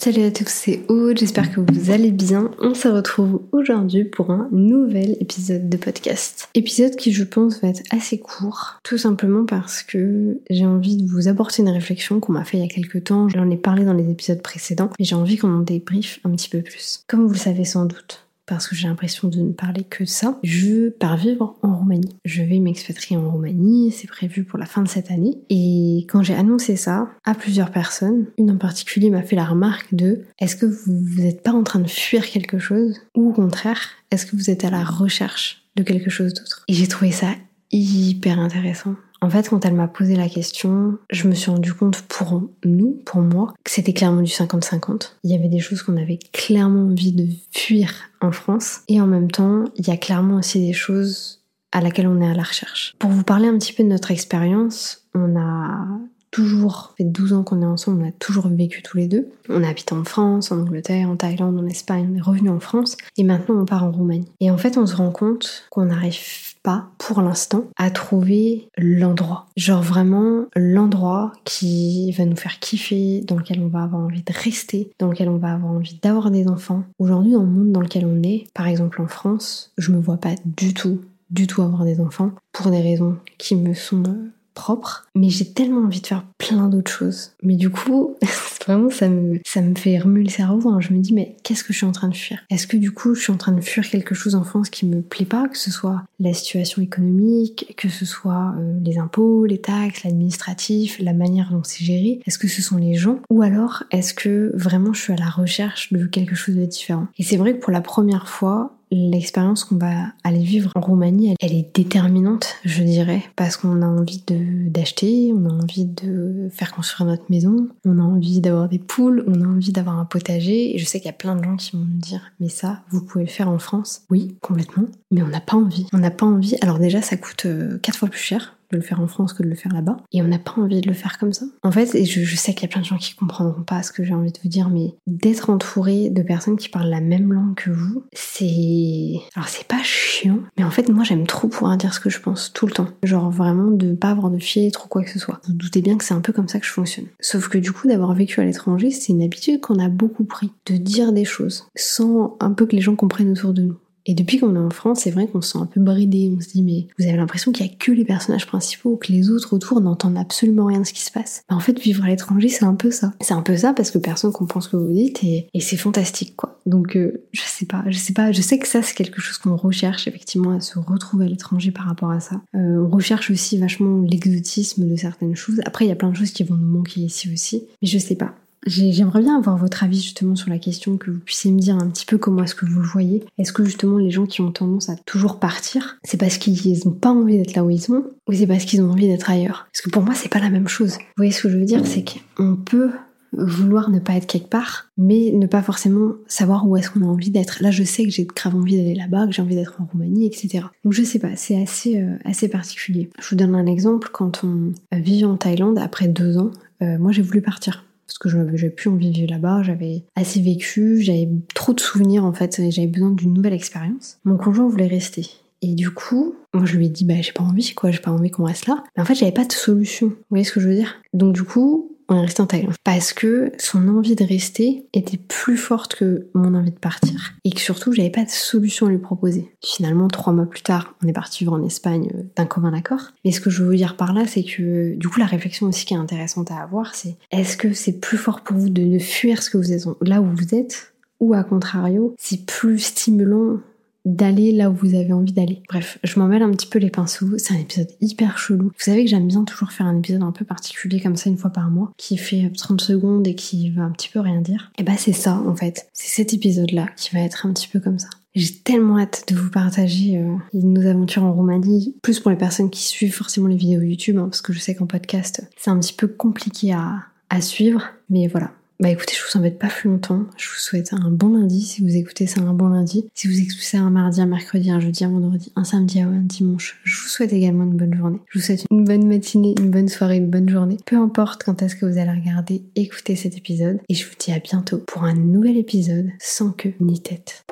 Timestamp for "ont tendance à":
184.40-184.96